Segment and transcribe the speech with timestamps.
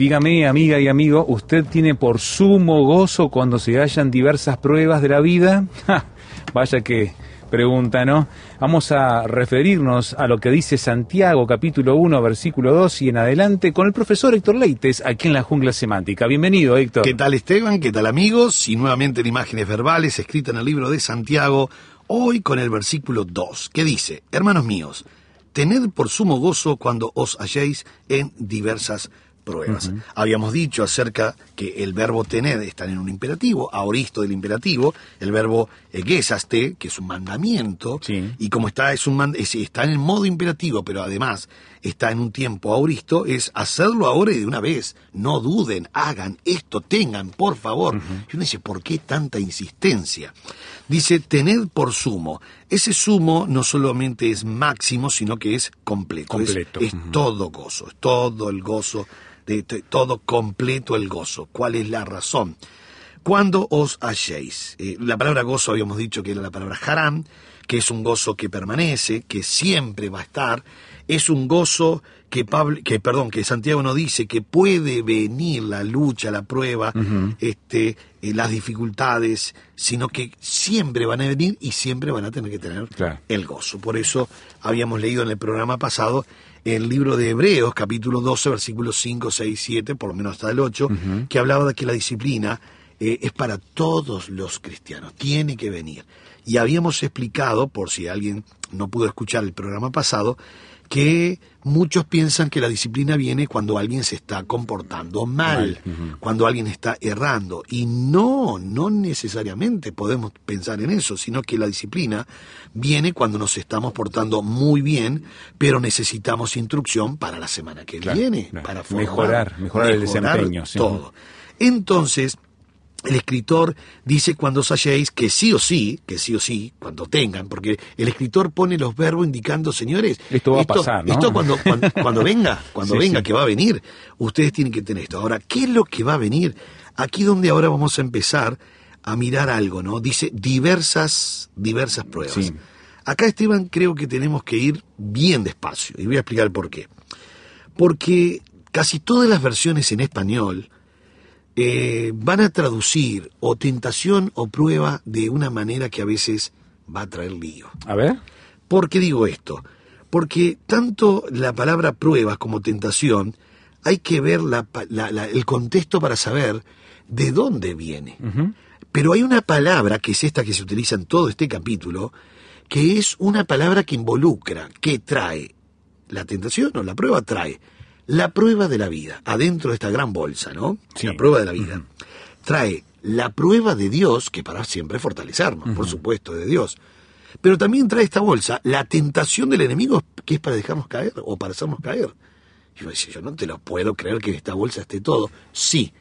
[0.00, 5.10] Dígame, amiga y amigo, ¿usted tiene por sumo gozo cuando se hallan diversas pruebas de
[5.10, 5.66] la vida?
[6.54, 7.12] Vaya que
[7.50, 8.26] pregunta, ¿no?
[8.58, 13.74] Vamos a referirnos a lo que dice Santiago capítulo 1 versículo 2 y en adelante
[13.74, 16.26] con el profesor Héctor Leites aquí en la jungla semántica.
[16.26, 17.04] Bienvenido, Héctor.
[17.04, 17.78] ¿Qué tal Esteban?
[17.78, 18.70] ¿Qué tal amigos?
[18.70, 21.68] Y nuevamente en imágenes verbales escritas en el libro de Santiago,
[22.06, 25.04] hoy con el versículo 2, que dice, Hermanos míos,
[25.52, 29.10] tened por sumo gozo cuando os halléis en diversas
[29.50, 29.90] pruebas.
[30.14, 35.32] Habíamos dicho acerca que el verbo tener está en un imperativo, aoristo del imperativo, el
[35.32, 38.32] verbo egesaste, que es un mandamiento, Sí.
[38.38, 41.48] y como está, es un man- es- está en el modo imperativo, pero además
[41.82, 44.96] está en un tiempo auristo, es hacerlo ahora y de una vez.
[45.12, 47.96] No duden, hagan esto, tengan, por favor.
[48.30, 50.34] Y uno dice, ¿por qué tanta insistencia?
[50.88, 52.40] Dice, tened por sumo.
[52.68, 56.38] Ese sumo no solamente es máximo, sino que es completo.
[56.40, 56.80] Es- Completo.
[56.80, 59.06] Es, todo gozo, es todo el gozo,
[59.46, 61.46] de, de- todo completo el gozo.
[61.50, 62.56] ¿Cuál es la razón?
[63.22, 64.76] Cuando os halléis.
[64.78, 67.24] Eh, la palabra gozo habíamos dicho que era la palabra haram,
[67.66, 70.64] que es un gozo que permanece, que siempre va a estar.
[71.14, 75.82] Es un gozo que, Pablo, que, perdón, que Santiago no dice que puede venir la
[75.82, 76.92] lucha, la prueba,
[77.40, 82.50] este, eh, las dificultades, sino que siempre van a venir y siempre van a tener
[82.50, 83.18] que tener Claro.
[83.28, 83.78] el gozo.
[83.80, 84.28] Por eso
[84.60, 86.24] habíamos leído en el programa pasado
[86.64, 90.60] el libro de Hebreos, capítulo 12, versículos 5, 6, 7, por lo menos hasta el
[90.60, 90.88] 8,
[91.28, 92.60] que hablaba de que la disciplina
[93.00, 96.04] eh, es para todos los cristianos, tiene que venir.
[96.44, 100.36] Y habíamos explicado, por si alguien no pudo escuchar el programa pasado,
[100.90, 105.80] que muchos piensan que la disciplina viene cuando alguien se está comportando mal,
[106.18, 107.62] cuando alguien está errando.
[107.68, 112.26] Y no, no necesariamente podemos pensar en eso, sino que la disciplina
[112.74, 115.22] viene cuando nos estamos portando muy bien,
[115.58, 118.66] pero necesitamos instrucción para la semana que Claro, viene, claro.
[118.66, 120.76] para formar, Mejorar, mejorar el desempeño, sí.
[120.76, 121.14] Todo.
[121.60, 122.36] Entonces,
[123.04, 123.74] el escritor
[124.04, 127.78] dice cuando os halléis que sí o sí, que sí o sí, cuando tengan, porque
[127.96, 131.12] el escritor pone los verbos indicando, señores, Esto va a pasar, ¿no?
[131.12, 133.22] Esto cuando, cuando, cuando venga, cuando Sí, venga, sí.
[133.24, 133.82] que va a venir,
[134.18, 135.18] ustedes tienen que tener esto.
[135.18, 136.54] Ahora, ¿qué es lo que va a venir?
[136.96, 138.58] Aquí donde ahora vamos a empezar
[139.02, 140.00] a mirar algo, ¿no?
[140.00, 142.34] Dice diversas, diversas pruebas.
[142.34, 142.52] Sí.
[143.04, 146.86] Acá, Esteban, creo que tenemos que ir bien despacio, y voy a explicar por qué.
[147.76, 150.70] Porque casi todas las versiones en español
[151.56, 156.52] eh, van a traducir o tentación o prueba de una manera que a veces
[156.94, 157.68] va a traer lío.
[157.86, 158.16] A ver.
[158.68, 159.64] ¿Por qué digo esto?
[160.10, 163.36] Porque tanto la palabra pruebas como tentación,
[163.84, 166.62] hay que ver la pa- la- la- el contexto para saber
[167.08, 168.16] de dónde viene.
[168.92, 172.12] Pero hay una palabra, que es esta que se utiliza en todo este capítulo,
[172.68, 175.54] que es una palabra que involucra, que trae
[176.08, 177.60] la tentación o la prueba trae
[178.10, 180.78] la prueba de la vida, adentro de esta gran bolsa, ¿no?
[180.94, 181.06] Sí.
[181.06, 181.82] La prueba de la vida.
[182.44, 186.76] Trae la prueba de Dios, que para siempre fortalecernos, por supuesto, de Dios.
[187.40, 191.36] Pero también trae esta bolsa la tentación del enemigo, que es para dejarnos caer o
[191.36, 192.10] para hacernos caer.
[192.76, 195.30] Y yo decía, yo no te lo puedo creer que en esta bolsa esté todo.
[195.52, 195.92] Sí.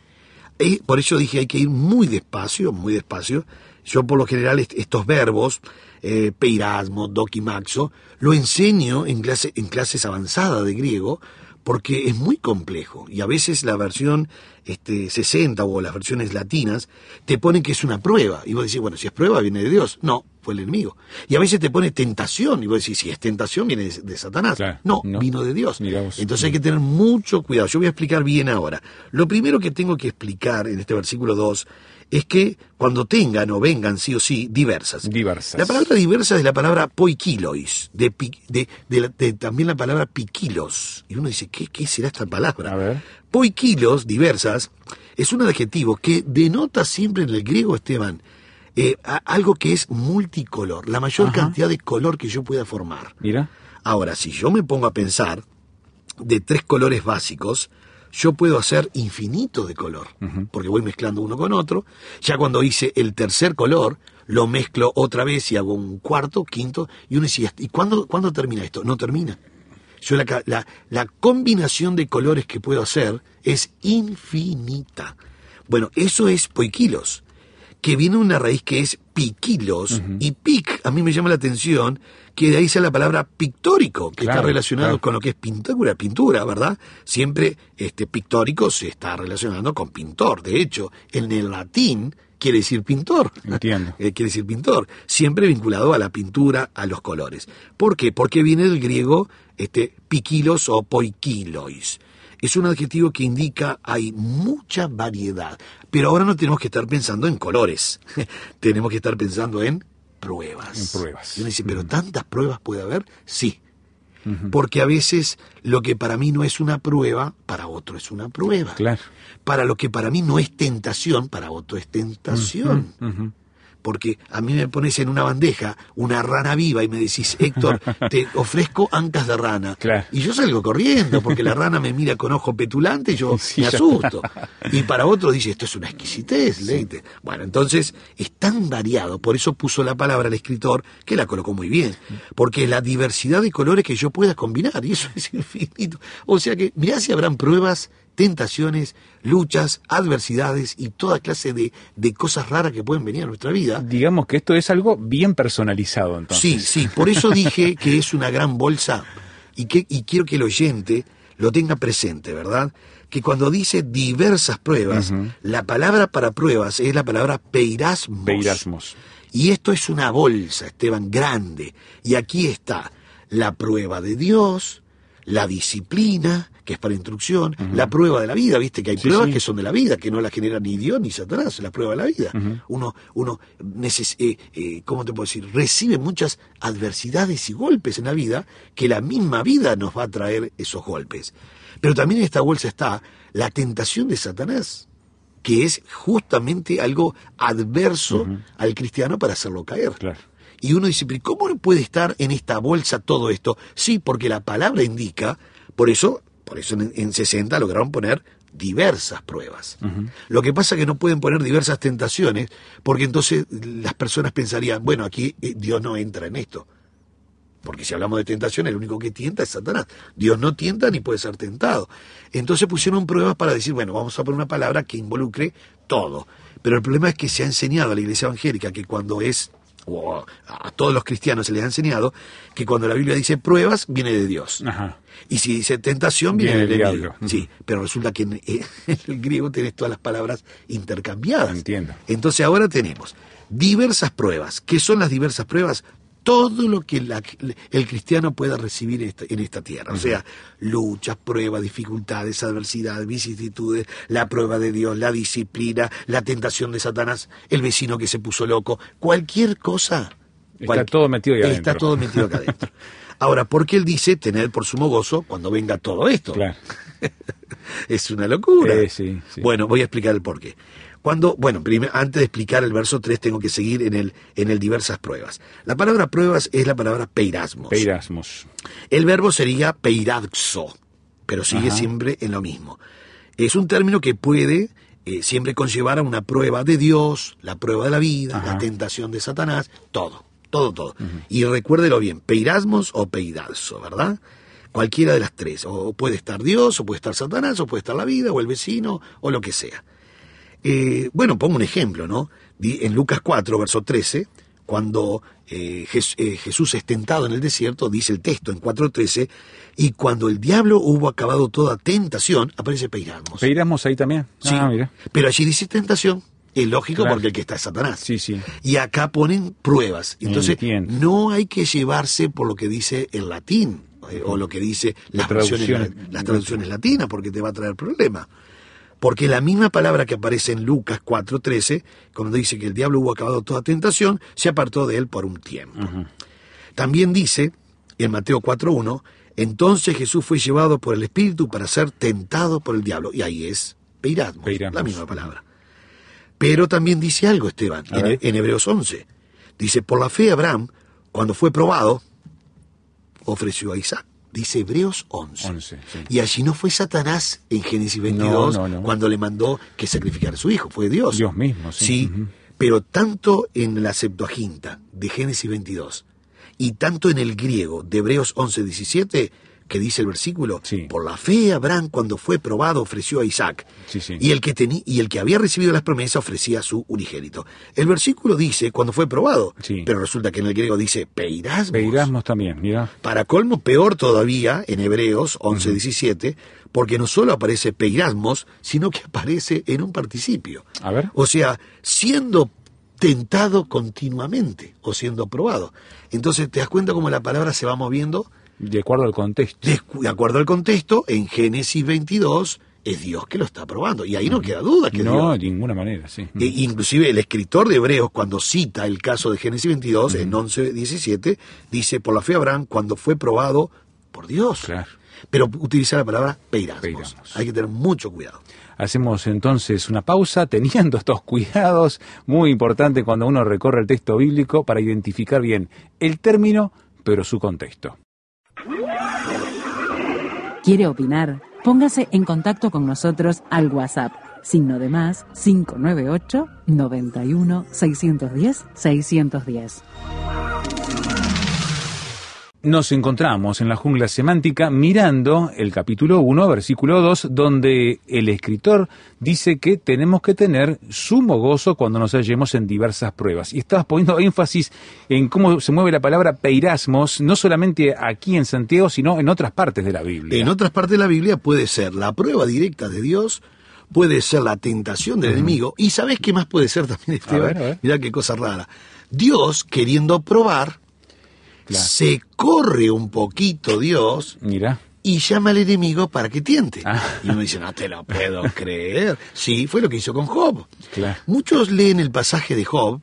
[0.86, 3.46] Por eso dije, hay que ir muy despacio, muy despacio.
[3.86, 5.62] Yo por lo general est- estos verbos,
[6.02, 11.22] eh, peirasmo, dokimaxo, lo enseño en, clase, en clases avanzadas de griego
[11.70, 14.28] porque es muy complejo y a veces la versión
[14.66, 16.90] este, 60 o las versiones latinas
[17.26, 19.70] te ponen que es una prueba y vos decís, bueno, si es prueba viene de
[19.70, 20.00] Dios.
[20.02, 20.98] No, fue el enemigo.
[21.28, 24.18] Y a veces te pone tentación y vos decís, si es tentación viene de, de
[24.18, 24.56] Satanás.
[24.56, 25.20] Claro, no, no.
[25.20, 25.80] vino de Dios.
[25.80, 27.68] Entonces hay que tener mucho cuidado.
[27.68, 28.82] Yo voy a explicar bien ahora.
[29.12, 31.68] Lo primero que tengo que explicar en este versículo 2
[32.12, 35.10] es que cuando tengan o vengan sí o sí diversas.
[35.10, 35.60] Diversas.
[35.60, 38.12] La palabra diversa es la palabra poikilois, de,
[38.48, 41.06] de, de la- de también la palabra piquilos.
[41.08, 42.72] Y uno dice, ¿qué, qué será esta palabra?
[42.72, 43.02] A ver.
[43.30, 44.72] Poikilos, diversas,
[45.16, 48.24] es un adjetivo que denota siempre en el griego, Esteban,
[48.76, 48.96] eh,
[49.26, 51.36] algo que es multicolor, la mayor Ajá.
[51.42, 53.16] cantidad de color que yo pueda formar.
[53.20, 53.50] Mira.
[53.84, 55.44] Ahora, si yo me pongo a pensar
[56.18, 57.70] de tres colores básicos,
[58.12, 60.08] yo puedo hacer infinito de color,
[60.52, 61.86] porque voy mezclando uno con otro.
[62.22, 66.88] Ya cuando hice el tercer color, lo mezclo otra vez y hago un cuarto, quinto,
[67.10, 68.84] y uno dice, ¿y cuándo, cuándo termina esto?
[68.84, 69.40] No termina.
[70.02, 75.16] Yo la, la, la combinación de colores que puedo hacer es infinita.
[75.68, 77.24] Bueno, eso es poikilos,
[77.82, 82.00] que viene una raíz que es piquilos, y pic, a mí me llama la atención
[82.40, 85.02] que de ahí sea la palabra pictórico, que Claro, está relacionado claro.
[85.02, 86.80] con lo que es pintura, pintura, ¿verdad?
[87.04, 90.42] Siempre este pictórico se está relacionando con pintor.
[90.42, 93.34] De hecho, en el latín quiere decir pintor.
[93.44, 93.94] Entiendo.
[94.00, 97.50] Eh, quiere decir pintor, siempre vinculado a la pintura, a los colores.
[97.76, 98.14] ¿Por qué?
[98.14, 99.28] Porque viene del griego
[99.58, 102.00] este, piquilos o poikilois.
[102.40, 105.60] Es un adjetivo que indica hay mucha variedad.
[105.92, 108.00] Pero ahora no tenemos que estar pensando en colores.
[108.62, 109.84] tenemos que estar pensando en
[110.20, 110.94] pruebas.
[110.94, 111.38] En pruebas.
[111.38, 113.06] Y uno dice, ¿pero tantas pruebas puede haber?
[113.26, 113.60] Sí.
[114.52, 118.30] Porque a veces lo que para mí no es una prueba, para otro es una
[118.30, 118.76] prueba.
[118.76, 119.02] Claro.
[119.44, 122.94] Para lo que para mí no es tentación, para otro es tentación.
[123.82, 127.80] Porque a mí me pones en una bandeja una rana viva y me decís, Héctor,
[128.10, 129.76] te ofrezco ancas de rana.
[129.76, 130.06] Claro.
[130.12, 133.62] Y yo salgo corriendo porque la rana me mira con ojo petulante y yo Sí,
[133.62, 134.22] me asusto.
[134.72, 137.04] Y para otro dice, esto es una exquisitez, leite.
[137.24, 141.54] Bueno, entonces es tan variado, por eso puso la palabra el escritor, que la colocó
[141.54, 141.96] muy bien.
[142.36, 146.00] Porque la diversidad de colores que yo pueda combinar, y eso es infinito.
[146.26, 152.14] O sea que, mirá si habrán pruebas, tentaciones, luchas, adversidades y toda clase de, de
[152.14, 153.80] cosas raras que pueden venir a nuestra vida.
[153.80, 156.42] Digamos que esto es algo bien personalizado, entonces.
[156.42, 159.06] Sí, sí, por eso dije que es una gran bolsa
[159.56, 161.06] y, que, y quiero que el oyente
[161.38, 162.74] lo tenga presente, ¿verdad?
[163.10, 168.26] Que cuando dice diversas pruebas, la palabra para pruebas es la palabra peirasmos.
[168.26, 168.98] Peirasmos.
[169.32, 171.74] Y esto es una bolsa, Esteban, grande.
[172.04, 172.92] Y aquí está
[173.30, 174.84] la prueba de Dios,
[175.24, 179.08] la disciplina, que es para instrucción, la prueba de la vida, viste que hay Sí,
[179.08, 179.34] pruebas sí.
[179.34, 181.94] que son de la vida, que no la genera ni Dios ni Satanás, la prueba
[181.94, 182.32] de la vida.
[182.68, 185.50] Uno, uno neces- eh, eh, ¿cómo te puedo decir?
[185.52, 188.46] Recibe muchas adversidades y golpes en la vida,
[188.76, 191.34] que la misma vida nos va a traer esos golpes.
[191.82, 193.02] Pero también en esta bolsa está
[193.34, 194.86] la tentación de Satanás
[195.42, 198.28] que es justamente algo adverso
[198.58, 199.92] al cristiano para hacerlo caer.
[199.94, 200.20] Claro.
[200.62, 203.58] Y uno dice, pero ¿cómo puede estar en esta bolsa todo esto?
[203.74, 205.40] Sí, porque la palabra indica,
[205.78, 209.78] por eso, por eso en, en 60 lograron poner diversas pruebas.
[210.28, 212.50] Lo que pasa es que no pueden poner diversas tentaciones,
[212.84, 216.68] porque entonces las personas pensarían, bueno, aquí eh, Dios no entra en esto.
[217.62, 219.86] Porque si hablamos de tentación, el único que tienta es Satanás.
[220.16, 221.90] Dios no tienta ni puede ser tentado.
[222.32, 225.54] Entonces pusieron pruebas para decir, bueno, vamos a poner una palabra que involucre
[225.88, 226.26] todo.
[226.62, 229.52] Pero el problema es que se ha enseñado a la iglesia evangélica que cuando es,
[229.86, 232.14] o a todos los cristianos se les ha enseñado,
[232.54, 234.64] que cuando la Biblia dice pruebas, viene de Dios.
[234.66, 234.98] Ajá.
[235.28, 237.12] Y si dice tentación, viene, Viene del.
[237.26, 238.66] Sí, pero resulta que en, en
[239.08, 241.52] el griego tenés todas las palabras intercambiadas.
[241.52, 241.94] Entiendo.
[242.08, 243.16] Entonces ahora tenemos
[243.50, 244.62] diversas pruebas.
[244.62, 245.84] ¿Qué son las diversas pruebas?
[246.30, 247.24] Todo lo que la-
[247.72, 249.94] el cristiano pueda recibir en esta, en esta tierra.
[249.94, 250.24] O sea,
[250.60, 257.30] luchas, pruebas, dificultades, adversidades, vicisitudes, la prueba de Dios, la disciplina, la tentación de Satanás,
[257.50, 260.12] el vecino que se puso loco, cualquier cosa.
[260.60, 261.76] Está todo metido ahí Está adentro.
[261.80, 262.70] todo metido acá adentro.
[263.20, 266.34] Ahora, ¿por qué él dice tener por sumo gozo cuando venga todo esto?
[266.34, 266.56] Claro.
[267.88, 268.74] Es una locura.
[268.74, 269.42] Eh, sí, sí.
[269.42, 270.56] Bueno, voy a explicar el porqué.
[271.02, 274.52] Cuando, bueno, primero, antes de explicar el verso 3, tengo que seguir en el, en
[274.52, 275.40] el diversas pruebas.
[275.66, 277.70] La palabra pruebas es la palabra peirasmos.
[277.70, 278.48] Peirasmos.
[278.90, 280.76] El verbo sería peiraxo,
[281.26, 281.78] pero sigue Ajá.
[281.78, 282.80] siempre en lo mismo.
[283.38, 284.70] Es un término que puede
[285.06, 288.54] eh, siempre conllevar a una prueba de Dios, la prueba de la vida, Ajá.
[288.54, 290.96] la tentación de Satanás, todo, todo, todo.
[291.30, 294.20] Y recuérdelo bien, peirasmos o peirazo, ¿verdad?
[294.74, 295.64] Cualquiera de las tres.
[295.66, 298.48] O puede estar Dios, o puede estar Satanás, o puede estar la vida, o el
[298.48, 299.84] vecino, o lo que sea.
[300.64, 302.30] Eh, bueno, pongo un ejemplo, ¿no?
[302.58, 304.28] Di- En Lucas 4, verso 13,
[304.66, 305.88] cuando eh,
[306.18, 309.30] eh, Jesús es tentado en el desierto, dice el texto en 4.13,
[309.78, 313.40] y cuando el diablo hubo acabado toda tentación, aparece Peiramos.
[313.40, 314.26] Peirasmos ahí también.
[314.40, 314.92] Sí, Ah, mira.
[315.12, 316.22] pero allí dice tentación.
[316.54, 317.16] Es lógico Claro.
[317.16, 318.00] porque el que está es Satanás.
[318.00, 318.40] Sí, sí.
[318.64, 320.18] Y acá ponen pruebas.
[320.20, 320.94] Entonces, Entiendo.
[321.00, 324.96] no hay que llevarse por lo que dice el latín eh, o lo que dice
[325.12, 326.06] las, La versiones, traducción.
[326.08, 328.28] la- las traducciones latinas porque te va a traer problemas.
[329.00, 333.12] Porque la misma palabra que aparece en Lucas 4:13, cuando dice que el diablo hubo
[333.12, 335.80] acabado toda tentación, se apartó de él por un tiempo.
[336.76, 337.54] También dice
[337.98, 339.04] en Mateo 4:1,
[339.38, 343.12] entonces Jesús fue llevado por el Espíritu para ser tentado por el diablo.
[343.14, 344.76] Y ahí es peirasmos, Peirasmos.
[344.76, 345.44] la misma palabra.
[346.38, 349.08] Pero también dice algo, Esteban, en, en Hebreos 11.
[349.58, 350.68] Dice, por la fe Abraham,
[351.12, 352.02] cuando fue probado,
[353.26, 354.06] ofreció a Isaac.
[354.32, 355.48] Dice Hebreos 11.
[355.48, 356.00] 11, sí.
[356.10, 358.84] Y allí no fue Satanás en Génesis 22 No, no, no.
[358.84, 361.18] cuando le mandó que sacrificara a su hijo, fue Dios.
[361.18, 362.10] Dios mismo, sí.
[362.14, 362.28] Ujú.
[362.58, 366.06] pero tanto en la Septuaginta de Génesis 22
[366.58, 369.32] y tanto en el griego de Hebreos 11, 17,
[369.70, 370.88] que dice el versículo, Sí.
[370.90, 374.18] por la fe Abraham cuando fue probado ofreció a Isaac, Sí, sí.
[374.20, 377.46] y el que teni- y el que había recibido las promesas ofrecía a su unigénito.
[377.76, 381.72] El versículo dice cuando fue probado, pero resulta que en el griego dice peirasmos.
[381.72, 382.92] Peirasmos también, mira.
[383.02, 386.36] Para colmo, peor todavía en Hebreos 11, 17,
[386.72, 390.66] porque no solo aparece peirasmos, sino que aparece en un participio.
[390.82, 391.10] A ver.
[391.14, 392.50] O sea, siendo
[393.00, 395.74] tentado continuamente o siendo probado.
[396.12, 399.68] Entonces te das cuenta cómo la palabra se va moviendo De acuerdo al contexto.
[399.68, 401.06] de, de acuerdo al contexto.
[401.08, 404.06] En Génesis 22 es Dios que lo está probando.
[404.06, 405.40] Y ahí no queda duda que No, Dios.
[405.40, 406.28] de ninguna manera, sí.
[406.40, 410.74] E inclusive el escritor de Hebreos, cuando cita el caso de Génesis 22, en 11,
[410.74, 411.38] 17,
[411.72, 413.72] dice, por la fe Abraham, cuando fue probado
[414.12, 414.64] por Dios.
[414.66, 414.88] Claro.
[415.30, 416.82] Pero utiliza la palabra peirasmos.
[416.82, 417.38] Peirasmos.
[417.38, 418.40] Hay que tener mucho cuidado.
[418.78, 424.64] Hacemos entonces una pausa teniendo estos cuidados, muy importante cuando uno recorre el texto bíblico
[424.64, 426.72] para identificar bien el término,
[427.04, 427.98] pero su contexto.
[430.70, 431.42] ¿Quiere opinar?
[431.64, 434.12] Póngase en contacto con nosotros al WhatsApp,
[434.44, 439.84] signo de más 598 91 610 610.
[442.62, 448.90] Nos encontramos en la jungla semántica mirando el capítulo 1, versículo 2, donde el escritor
[449.22, 453.54] dice que tenemos que tener sumo gozo cuando nos hallemos en diversas pruebas.
[453.54, 454.74] Y estabas poniendo énfasis
[455.08, 459.54] en cómo se mueve la palabra peirasmos, no solamente aquí en Santiago, sino en otras
[459.54, 460.42] partes de la Biblia.
[460.42, 463.42] En otras partes de la Biblia puede ser la prueba directa de Dios,
[463.94, 467.48] puede ser la tentación del enemigo, y ¿sabes qué más puede ser también, Esteban?
[467.48, 467.80] ver, a ver.
[467.82, 468.68] Mirá qué cosa rara.
[469.12, 470.80] Dios, queriendo probar,
[471.70, 471.86] Claro.
[471.86, 476.82] se corre un poquito Dios Mira, y llama al enemigo para que tiente.
[476.84, 477.02] Ah.
[477.24, 479.18] Y uno dice, no te lo puedo creer.
[479.34, 480.66] Sí, fue lo que hizo con Job.
[480.94, 481.20] Claro.
[481.28, 483.00] Muchos leen el pasaje de Job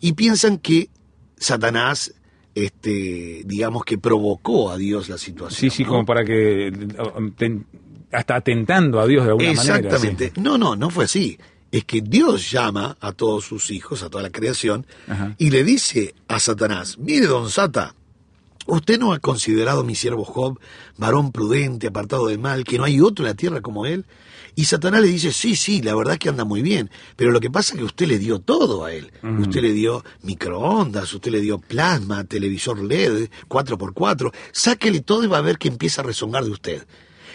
[0.00, 0.90] y piensan que
[1.36, 2.14] Satanás,
[2.54, 5.70] este, digamos que provocó a Dios la situación.
[5.70, 5.90] sí, sí, ¿no?
[5.90, 6.72] como para que
[8.12, 9.76] hasta atentando a Dios de alguna manera.
[9.76, 10.32] Exactamente.
[10.34, 10.40] sí.
[10.40, 11.38] No, no, no fue así.
[11.70, 15.34] Es que Dios llama a todos sus hijos, a toda la creación, Ajá.
[15.38, 17.94] y le dice a Satanás, mire, don Sata,
[18.66, 20.58] usted no ha considerado a mi siervo Job,
[20.96, 24.06] varón prudente, apartado del mal, que no hay otro en la tierra como él.
[24.54, 27.38] Y Satanás le dice, sí, sí, la verdad es que anda muy bien, pero lo
[27.38, 29.12] que pasa es que usted le dio todo a él.
[29.22, 35.38] Usted le dio microondas, usted le dio plasma, televisor LED, 4x4, sáquele todo y va
[35.38, 36.86] a ver que empieza a rezongar de usted.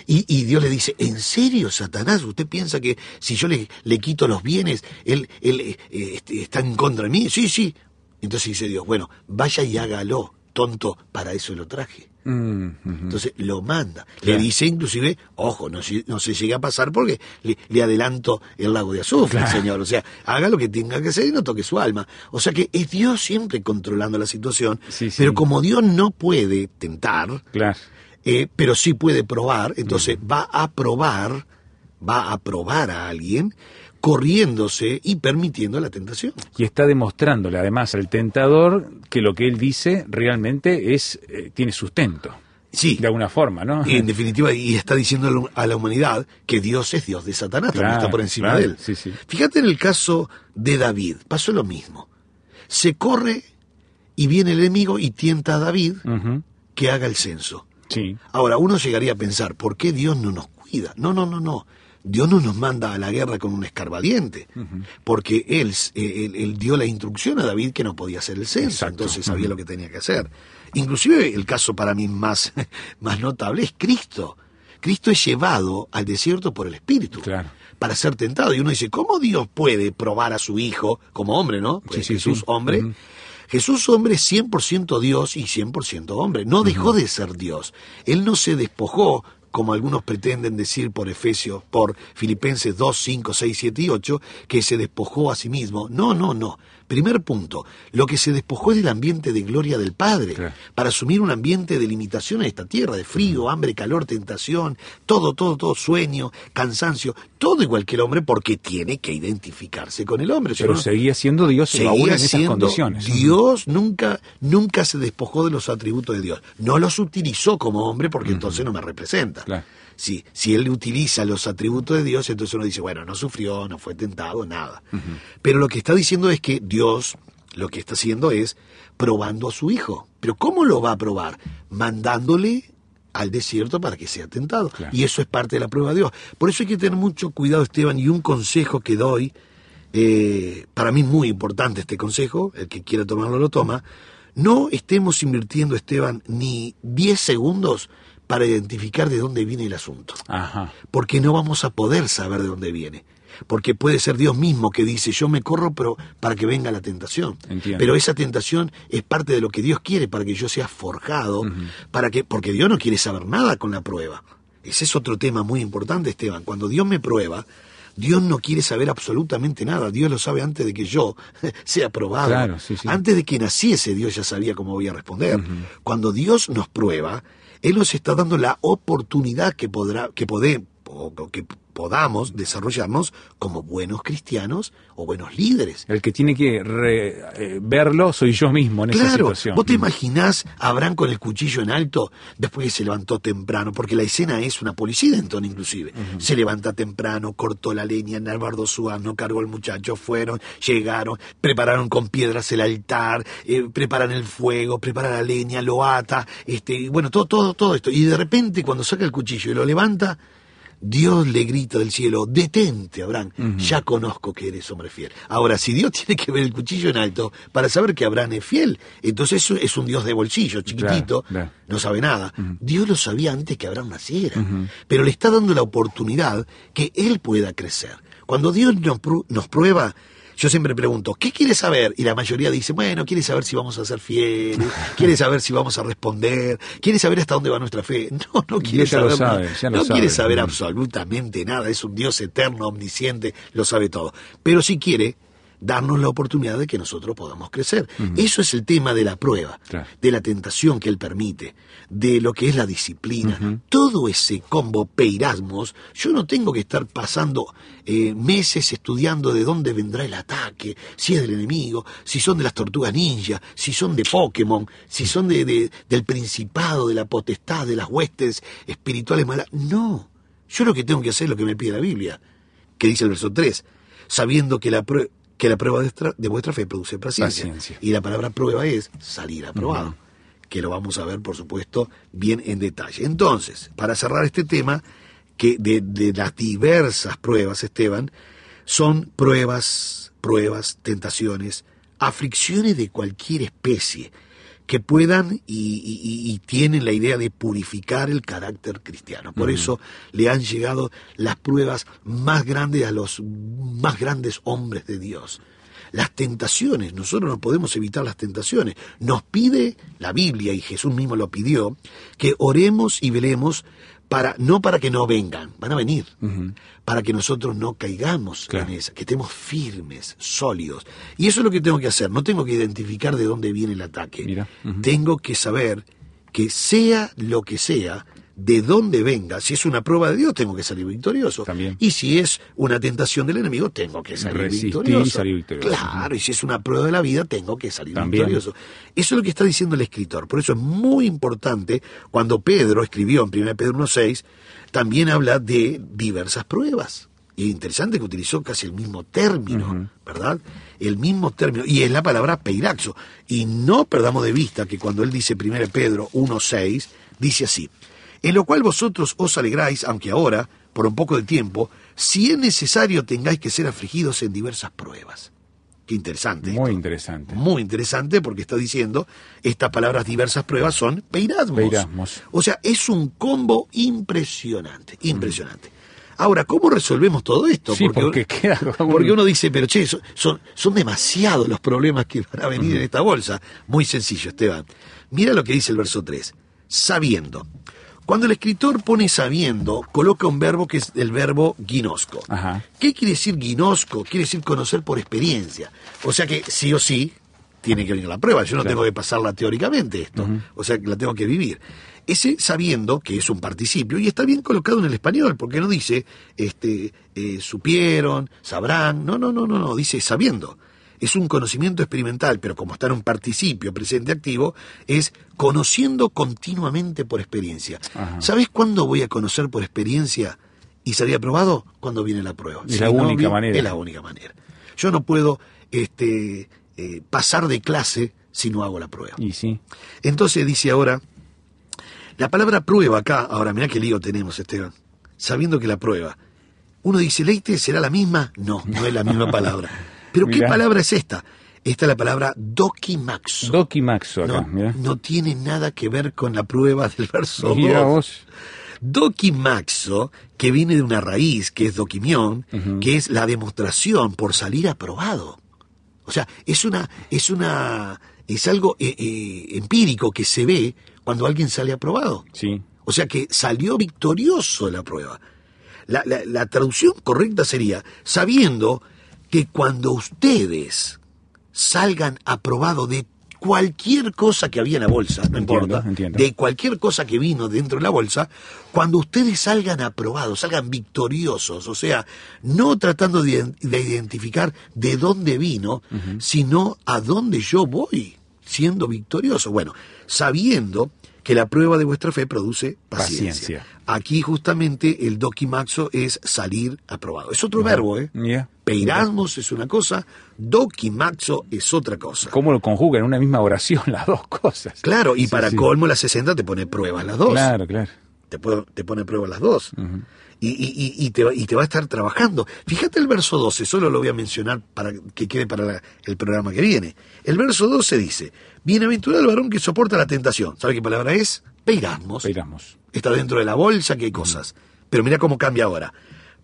[0.07, 2.23] Y, y Dios le dice, ¿en serio, Satanás?
[2.23, 5.77] ¿Usted piensa que si yo le, le quito los bienes, él, él eh,
[6.15, 7.29] este, está en contra de mí?
[7.29, 7.73] Sí, sí.
[8.21, 12.09] Entonces dice Dios, bueno, vaya y hágalo, tonto, para eso lo traje.
[12.25, 12.69] Mm.
[12.85, 14.05] Entonces lo manda.
[14.21, 14.37] Claro.
[14.37, 18.41] Le dice inclusive, ojo, no, se- no se llega a pasar porque le, le adelanto
[18.57, 19.51] el lago de azufre, Claro.
[19.59, 19.81] Señor.
[19.81, 22.07] O sea, haga lo que tenga que hacer y no toque su alma.
[22.31, 24.79] O sea que es Dios siempre controlando la situación.
[24.87, 25.17] Sí, sí.
[25.17, 27.77] Pero como Dios no puede tentar, Claro.
[28.25, 31.45] Eh, pero sí puede probar, entonces va a probar,
[32.07, 33.53] va a probar a alguien
[33.99, 36.33] corriéndose y permitiendo la tentación.
[36.57, 41.71] Y está demostrándole además al tentador que lo que él dice realmente es eh, tiene
[41.71, 42.35] sustento.
[42.71, 42.97] Sí.
[42.99, 43.83] De alguna forma, ¿no?
[43.87, 47.71] Y en definitiva, y está diciendo a la humanidad que Dios es Dios de Satanás,
[47.71, 48.75] también Claro, está por encima claro, de él.
[48.79, 49.13] sí, sí.
[49.27, 52.09] Fíjate en el caso de David, pasó lo mismo.
[52.67, 53.43] Se corre
[54.15, 55.97] y viene el enemigo y tienta a David
[56.75, 57.67] que haga el censo.
[57.93, 58.17] Sí.
[58.31, 60.93] Ahora, uno llegaría a pensar, ¿por qué Dios no nos cuida?
[60.97, 61.65] No, no, no, no.
[62.05, 64.47] Dios no nos manda a la guerra con un escarbadiente,
[65.05, 68.45] porque él, eh, él- él dio la instrucción a David que no podía hacer el
[68.47, 69.03] censo, Exacto.
[69.03, 70.29] entonces sabía lo que tenía que hacer.
[70.73, 72.51] Inclusive el caso para mí más,
[72.99, 74.35] más notable es Cristo.
[74.81, 77.49] Cristo es llevado al desierto por el Espíritu Claro.
[77.79, 78.53] para ser tentado.
[78.53, 81.79] Y uno dice, ¿cómo Dios puede probar a su Hijo como hombre, no?
[81.79, 82.43] Pues Sí, sí, Jesús sí.
[82.47, 82.83] hombre.
[83.53, 86.43] Jesús hombre es 100% Dios y 100% hombre.
[86.43, 87.71] No dejó de ser Dios.
[88.03, 93.55] Él no se despojó, como algunos pretenden decir por Efesios, por Filipenses 2, 5, 6,
[93.55, 95.87] 7 y 8, que se despojó a sí mismo.
[95.87, 96.57] No, no, no.
[96.93, 100.53] Primer punto, lo que se despojó es del ambiente de gloria del Padre, Claro.
[100.75, 105.33] para asumir un ambiente de limitación en esta tierra, de frío, hambre, calor, tentación, todo,
[105.33, 110.31] todo, todo, sueño, cansancio, todo igual que el hombre, porque tiene que identificarse con el
[110.31, 110.53] hombre.
[110.57, 113.05] Pero seguía siendo Dios seguía aún en esas condiciones.
[113.05, 116.41] Dios nunca, nunca se despojó de los atributos de Dios.
[116.57, 119.43] No los utilizó como hombre porque entonces no me representa.
[119.43, 119.63] Claro.
[119.95, 123.77] Si, si él utiliza los atributos de Dios, entonces uno dice, bueno, no sufrió, no
[123.77, 124.83] fue tentado, nada.
[125.41, 127.15] Pero lo que está diciendo es que Dios
[127.55, 128.57] lo que está haciendo es
[128.97, 130.07] probando a su hijo.
[130.19, 131.39] Pero ¿cómo lo va a probar?
[131.69, 132.71] Mandándole
[133.13, 134.69] al desierto para que sea tentado.
[134.69, 134.95] Claro.
[134.95, 136.11] Y eso es parte de la prueba de Dios.
[136.37, 139.33] Por eso hay que tener mucho cuidado, Esteban, y un consejo que doy,
[139.93, 143.83] eh, para mí muy importante este consejo, el que quiera tomarlo lo toma,
[144.35, 147.89] no estemos invirtiendo, Esteban, ni 10 segundos
[148.33, 150.73] para identificar de dónde viene el asunto Ajá.
[150.89, 153.05] porque no vamos a poder saber de dónde viene.
[153.45, 156.81] Porque puede ser Dios mismo que dice, yo me corro pero para que venga la
[156.81, 157.37] tentación.
[157.47, 157.77] Entiendo.
[157.77, 161.43] Pero esa tentación es parte de lo que Dios quiere para que yo sea forjado,
[161.91, 164.23] para que, porque Dios no quiere saber nada con la prueba.
[164.63, 166.43] Ese es otro tema muy importante, Esteban.
[166.43, 167.45] Cuando Dios me prueba,
[167.95, 169.91] Dios no quiere saber absolutamente nada.
[169.91, 171.15] Dios lo sabe antes de que yo
[171.65, 172.29] sea probado.
[172.29, 172.87] Claro, sí, sí.
[172.87, 175.39] Antes de que naciese, Dios ya sabía cómo voy a responder.
[175.83, 177.23] Cuando Dios nos prueba,
[177.63, 183.13] Él nos está dando la oportunidad que podrá, que pode- o- o que podamos desarrollarnos
[183.39, 185.85] como buenos cristianos o buenos líderes.
[185.87, 189.55] El que tiene que re- eh, verlo soy yo mismo en esa situación.
[189.55, 193.71] vos te imaginás a Abraham con el cuchillo en alto después que se levantó temprano,
[193.71, 195.93] porque la escena es una policidentón inclusive.
[196.19, 201.89] Se levanta temprano, cortó la leña, enarbardó su asno, cargó al muchacho, fueron, llegaron, prepararon
[201.89, 206.87] con piedras el altar, eh, preparan el fuego, preparan la leña, lo ata, este, y
[206.89, 207.89] bueno, todo, todo, todo esto.
[207.89, 210.17] Y de repente cuando saca el cuchillo y lo levanta,
[210.85, 215.11] Dios le grita del cielo, detente, Abraham, ya conozco que eres hombre fiel.
[215.29, 218.45] Ahora, si Dios tiene que ver el cuchillo en alto para saber que Abraham es
[218.45, 221.51] fiel, entonces eso es un Dios de bolsillo, chiquitito, Claro, claro.
[221.67, 222.33] no sabe nada.
[222.59, 224.45] Dios lo sabía antes que Abraham naciera,
[224.87, 227.95] pero le está dando la oportunidad que él pueda crecer.
[228.25, 228.75] Cuando Dios
[229.29, 229.95] nos prueba,
[230.37, 231.93] yo siempre pregunto, ¿qué quiere saber?
[231.97, 235.53] Y la mayoría dice, bueno, quiere saber si vamos a ser fieles, quiere saber si
[235.53, 238.09] vamos a responder, quiere saber hasta dónde va nuestra fe.
[238.33, 239.33] No, no quiere ya lo saber nada.
[239.35, 240.15] sabe, ya lo no quiere sabe.
[240.23, 240.41] saber Mm.
[240.41, 244.13] absolutamente nada, es un Dios eterno, omnisciente, lo sabe todo.
[244.41, 245.15] Pero sí quiere
[245.65, 247.87] darnos la oportunidad de que nosotros podamos crecer.
[248.17, 249.87] Eso es el tema de la prueba, Claro.
[250.01, 251.55] de la tentación que Él permite,
[251.89, 253.61] de lo que es la disciplina.
[253.69, 257.45] Todo ese combo peirasmos, yo no tengo que estar pasando
[257.85, 262.43] eh, meses estudiando de dónde vendrá el ataque, si es del enemigo, si son de
[262.43, 267.05] las tortugas ninja, si son de Pokémon, si son de, de- del principado, de la
[267.05, 269.47] potestad, de las huestes espirituales malas.
[269.51, 270.09] No,
[270.49, 272.19] yo lo que tengo que hacer es lo que me pide la Biblia,
[272.77, 273.63] que dice el verso 3,
[274.07, 275.09] sabiendo que la, prue-
[275.43, 277.43] que la prueba de, vuestra- de vuestra fe produce paciencia.
[277.43, 277.77] Paciencia.
[277.81, 279.93] Y la palabra prueba es salir aprobado,
[280.47, 283.03] que lo vamos a ver, por supuesto, bien en detalle.
[283.03, 284.81] Entonces, para cerrar este tema,
[285.35, 288.09] que de, de las diversas pruebas, Esteban,
[288.63, 291.65] son pruebas, pruebas, tentaciones,
[291.99, 294.13] aflicciones de cualquier especie
[294.65, 299.33] que puedan y, y- y- y tienen la idea de purificar el carácter cristiano.
[299.33, 299.79] Por eso
[300.11, 305.41] le han llegado las pruebas más grandes a los más grandes hombres de Dios.
[305.91, 308.73] Las tentaciones, nosotros no podemos evitar las tentaciones.
[308.99, 311.77] Nos pide la Biblia, y Jesús mismo lo pidió,
[312.17, 313.63] que oremos y velemos
[314.13, 316.05] para, no para que no vengan, van a venir,
[316.85, 318.67] para que nosotros no caigamos Claro.
[318.69, 320.85] en esa, que estemos firmes, sólidos.
[321.17, 323.73] Y eso es lo que tengo que hacer, no tengo que identificar de dónde viene
[323.73, 324.45] el ataque.
[324.81, 325.83] Tengo que saber
[326.31, 330.55] que sea lo que sea, de dónde venga, si es una prueba de Dios, tengo
[330.55, 331.43] que salir victorioso.
[331.43, 331.75] También.
[331.79, 335.11] Y si es una tentación del enemigo, tengo que salir y victorioso.
[335.11, 335.69] salir victorioso.
[335.69, 338.25] Claro, y si es una prueba de la vida, tengo que salir También.
[338.25, 338.55] victorioso.
[338.95, 340.27] Eso es lo que está diciendo el escritor.
[340.27, 344.23] Por eso es muy importante cuando Pedro escribió en 1 Pedro 1.6,
[344.71, 347.09] también habla de diversas pruebas.
[347.35, 350.39] Y es interesante que utilizó casi el mismo término, ¿verdad?
[350.79, 351.65] El mismo término.
[351.65, 352.95] Y es la palabra peiraxo.
[353.27, 356.87] Y no perdamos de vista que cuando él dice 1 Pedro 1.6,
[357.19, 357.69] dice así,
[358.23, 362.37] en lo cual vosotros os alegráis, aunque ahora, por un poco de tiempo, si es
[362.39, 365.31] necesario tengáis que ser afligidos en diversas pruebas.
[365.85, 366.51] Qué interesante.
[366.51, 366.71] Muy esto.
[366.71, 367.35] interesante.
[367.35, 369.05] Muy interesante porque está diciendo,
[369.43, 371.57] estas palabras diversas pruebas son peirasmos.
[371.59, 372.21] Peirasmos.
[372.31, 375.71] O sea, es un combo impresionante, impresionante.
[376.17, 377.75] Ahora, ¿cómo resolvemos todo esto?
[377.75, 381.59] Sí, porque queda como un- porque uno dice, pero che, son, son, son demasiados los
[381.59, 383.41] problemas que van a venir en esta bolsa.
[383.67, 384.65] Muy sencillo, Esteban.
[385.09, 386.33] Mira lo que dice el verso 3.
[386.67, 387.45] Sabiendo,
[388.05, 392.21] Cuando el escritor pone sabiendo, coloca un verbo que es el verbo ginosco.
[392.27, 392.63] Ajá.
[392.79, 394.03] ¿Qué quiere decir ginosco?
[394.03, 395.71] Quiere decir conocer por experiencia.
[396.03, 397.13] O sea que sí o sí
[397.61, 398.43] tiene que venir la prueba.
[398.43, 400.27] Yo no tengo que pasarla teóricamente esto.
[400.55, 401.59] O sea que la tengo que vivir.
[402.05, 405.69] Ese sabiendo, que es un participio, y está bien colocado en el español, porque no
[405.69, 409.05] dice este, eh, supieron, sabrán.
[409.05, 409.75] No, no, no, no, no.
[409.75, 410.57] Dice sabiendo
[411.03, 414.55] es un conocimiento experimental, pero como está en un participio presente activo,
[414.87, 417.79] es conociendo continuamente por experiencia.
[418.19, 420.39] ¿Sabes cuándo voy a conocer por experiencia
[420.85, 421.65] y salir aprobado?
[421.81, 422.63] Cuando viene la prueba.
[422.69, 423.57] Es la única manera.
[423.57, 424.33] Es la única manera.
[424.77, 429.15] Yo no puedo este, eh, pasar de clase si no hago la prueba.
[429.17, 429.59] Y sí.
[430.03, 431.01] Entonces dice ahora,
[432.17, 434.73] la palabra prueba acá, ahora mira qué lío tenemos, Esteban,
[435.17, 436.17] sabiendo que la prueba.
[436.81, 438.31] Uno dice, Leite, ¿será la misma?
[438.37, 439.69] No, no es la misma palabra.
[440.13, 441.23] Pero ¿qué palabra es esta?
[441.65, 443.51] Esta es la palabra dokimaxo.
[443.51, 444.73] Dokimaxo acá, no, mirá.
[444.77, 447.87] no tiene nada que ver con la prueba del verso Mira 2.
[447.87, 448.21] vos.
[448.81, 452.79] Dokimaxo, que viene de una raíz que es dokimión, Ujú.
[452.79, 455.39] que es la demostración por salir aprobado.
[456.05, 461.25] O sea, es una, es una, es algo eh, eh, empírico que se ve cuando
[461.25, 462.25] alguien sale aprobado.
[462.33, 462.61] Sí.
[462.85, 465.19] O sea que salió victorioso de la prueba.
[465.87, 468.81] La, la- la traducción correcta sería, sabiendo
[469.33, 470.99] que cuando ustedes
[471.51, 473.07] salgan aprobados de
[473.39, 476.17] cualquier cosa que había en la bolsa, no Entiendo, importa, entiendo.
[476.19, 478.29] de cualquier cosa que vino dentro de la bolsa,
[478.71, 482.05] cuando ustedes salgan aprobados, salgan victoriosos, o sea,
[482.43, 485.81] no tratando de, de identificar de dónde vino,
[486.19, 489.49] sino a dónde yo voy siendo victorioso.
[489.49, 489.73] Bueno,
[490.05, 490.91] sabiendo
[491.23, 493.59] que la prueba de vuestra fe produce paciencia.
[493.59, 493.65] Paciencia.
[493.85, 497.31] Aquí justamente el dokimaxo es salir aprobado.
[497.31, 498.09] Es otro verbo, ¿eh?
[498.13, 498.49] Mira.
[498.63, 500.05] Peirasmos es una cosa,
[500.37, 502.29] dokimaxo es otra cosa.
[502.29, 504.81] ¿Cómo lo conjuga en una misma oración las dos cosas?
[504.81, 505.55] Claro, y Sí, para sí.
[505.55, 507.31] colmo la 60 te pone pruebas las dos.
[507.31, 507.89] Claro, claro.
[508.33, 509.71] Te, puedo- te pone pruebas las dos.
[510.39, 512.47] y, y- y- y te, va- y te va a estar trabajando.
[512.65, 516.17] Fíjate el verso 12, solo lo voy a mencionar para que quede para la- el
[516.17, 516.95] programa que viene.
[517.23, 520.57] El verso 12 dice, Bienaventurado el varón que soporta la tentación.
[520.57, 521.43] ¿Sabe qué palabra es?
[521.63, 522.23] Peirasmos.
[522.23, 522.77] Peirasmos.
[522.91, 524.55] Está dentro de la bolsa que hay cosas.
[524.89, 525.93] Pero mira cómo cambia ahora.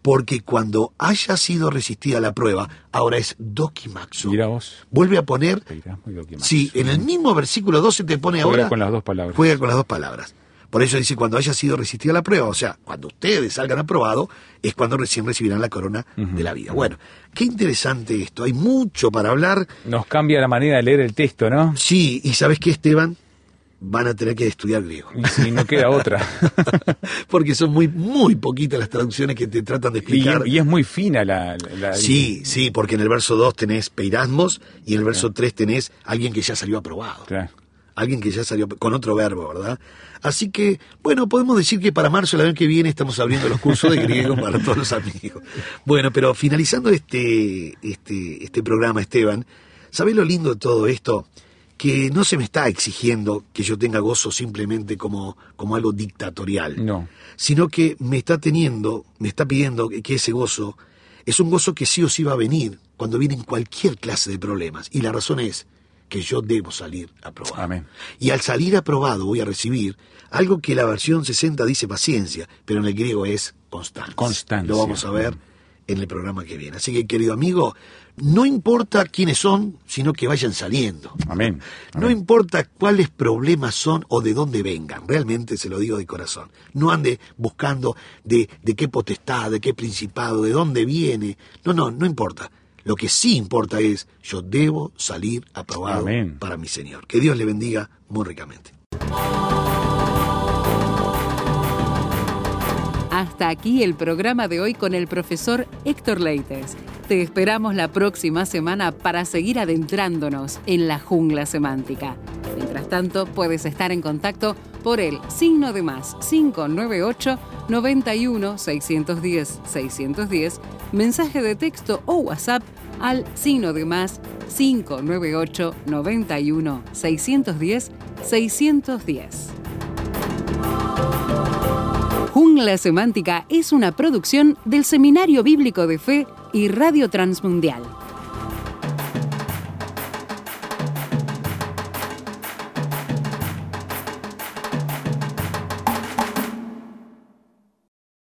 [0.03, 4.29] Porque cuando haya sido resistida la prueba, ahora es dokimaxo.
[4.29, 4.85] Mira vos.
[4.91, 6.47] Vuelve a poner Peirasmos y dokimaxo.
[6.47, 8.69] Sí, en el mismo versículo 12 te pone Juega ahora.
[8.69, 9.35] con las dos palabras.
[9.35, 10.35] Juega con las dos palabras.
[10.69, 14.27] Por eso dice cuando haya sido resistida la prueba, o sea, cuando ustedes salgan aprobados,
[14.61, 16.73] es cuando recién recibirán la corona de la vida.
[16.73, 16.97] Bueno,
[17.33, 18.43] qué interesante esto.
[18.43, 19.67] Hay mucho para hablar.
[19.85, 21.75] Nos cambia la manera de leer el texto, ¿no?
[21.75, 23.17] Sí, y ¿sabes qué, Esteban?
[23.81, 25.09] Van a tener que estudiar griego.
[25.15, 26.19] Y si no queda otra.
[27.29, 30.47] Porque son muy, muy poquitas las traducciones que te tratan de y, explicar.
[30.47, 31.57] y es muy fina la...
[31.79, 35.53] la- Sí, sí, porque en el verso 2 tenés peirasmos y en el verso 3
[35.53, 37.23] tenés alguien que ya salió aprobado.
[37.25, 37.49] Claro.
[37.95, 39.79] Alguien que ya salió con otro verbo, ¿verdad?
[40.21, 43.59] Así que, bueno, podemos decir que para marzo, el año que viene, estamos abriendo los
[43.59, 45.43] cursos de griego para todos los amigos.
[45.85, 49.45] Bueno, pero finalizando este, este, este programa, Esteban,
[49.91, 51.25] ¿sabés lo lindo de todo esto?
[51.77, 56.85] Que no se me está exigiendo que yo tenga gozo simplemente como, como algo dictatorial
[56.85, 57.07] No.
[57.37, 60.77] sino que me está teniendo, me está pidiendo que, que ese gozo
[61.25, 64.39] es un gozo que sí o sí va a venir cuando vienen cualquier clase de
[64.39, 64.89] problemas.
[64.91, 65.67] Y la razón es
[66.09, 67.61] que yo debo salir aprobado.
[67.61, 67.85] Amén.
[68.19, 69.97] Y al salir aprobado voy a recibir
[70.31, 74.15] algo que la versión 60 dice paciencia, pero en el griego es constancia.
[74.15, 74.67] Constancia.
[74.69, 75.37] Lo vamos a ver
[75.87, 76.77] en el programa que viene.
[76.77, 77.75] Así que, querido amigo,
[78.17, 81.13] no importa quiénes son, sino que vayan saliendo.
[81.27, 81.61] Amén.
[81.97, 86.51] No importa cuáles problemas son o de dónde vengan, realmente se lo digo de corazón.
[86.73, 91.37] No ande buscando de, de qué potestad, de qué principado, de dónde viene.
[91.63, 92.51] No, no, no importa.
[92.89, 96.39] Lo que sí importa es, yo debo salir aprobado Amén.
[96.39, 97.05] para mi Señor.
[97.05, 98.71] Que Dios le bendiga muy ricamente.
[103.11, 106.77] Hasta aquí el programa de hoy con el profesor Héctor Leites.
[107.07, 112.15] Te esperamos la próxima semana para seguir adentrándonos en la jungla semántica.
[112.55, 120.61] Mientras tanto, puedes estar en contacto por el signo de más 598 91 610 610,
[120.91, 122.63] mensaje de texto o WhatsApp
[122.99, 124.19] al signo de más
[124.55, 127.91] 598 91 610
[128.23, 129.49] 610.
[132.33, 137.98] Jungla Semántica es una producción del Seminario Bíblico de Fe y Radio Transmundial.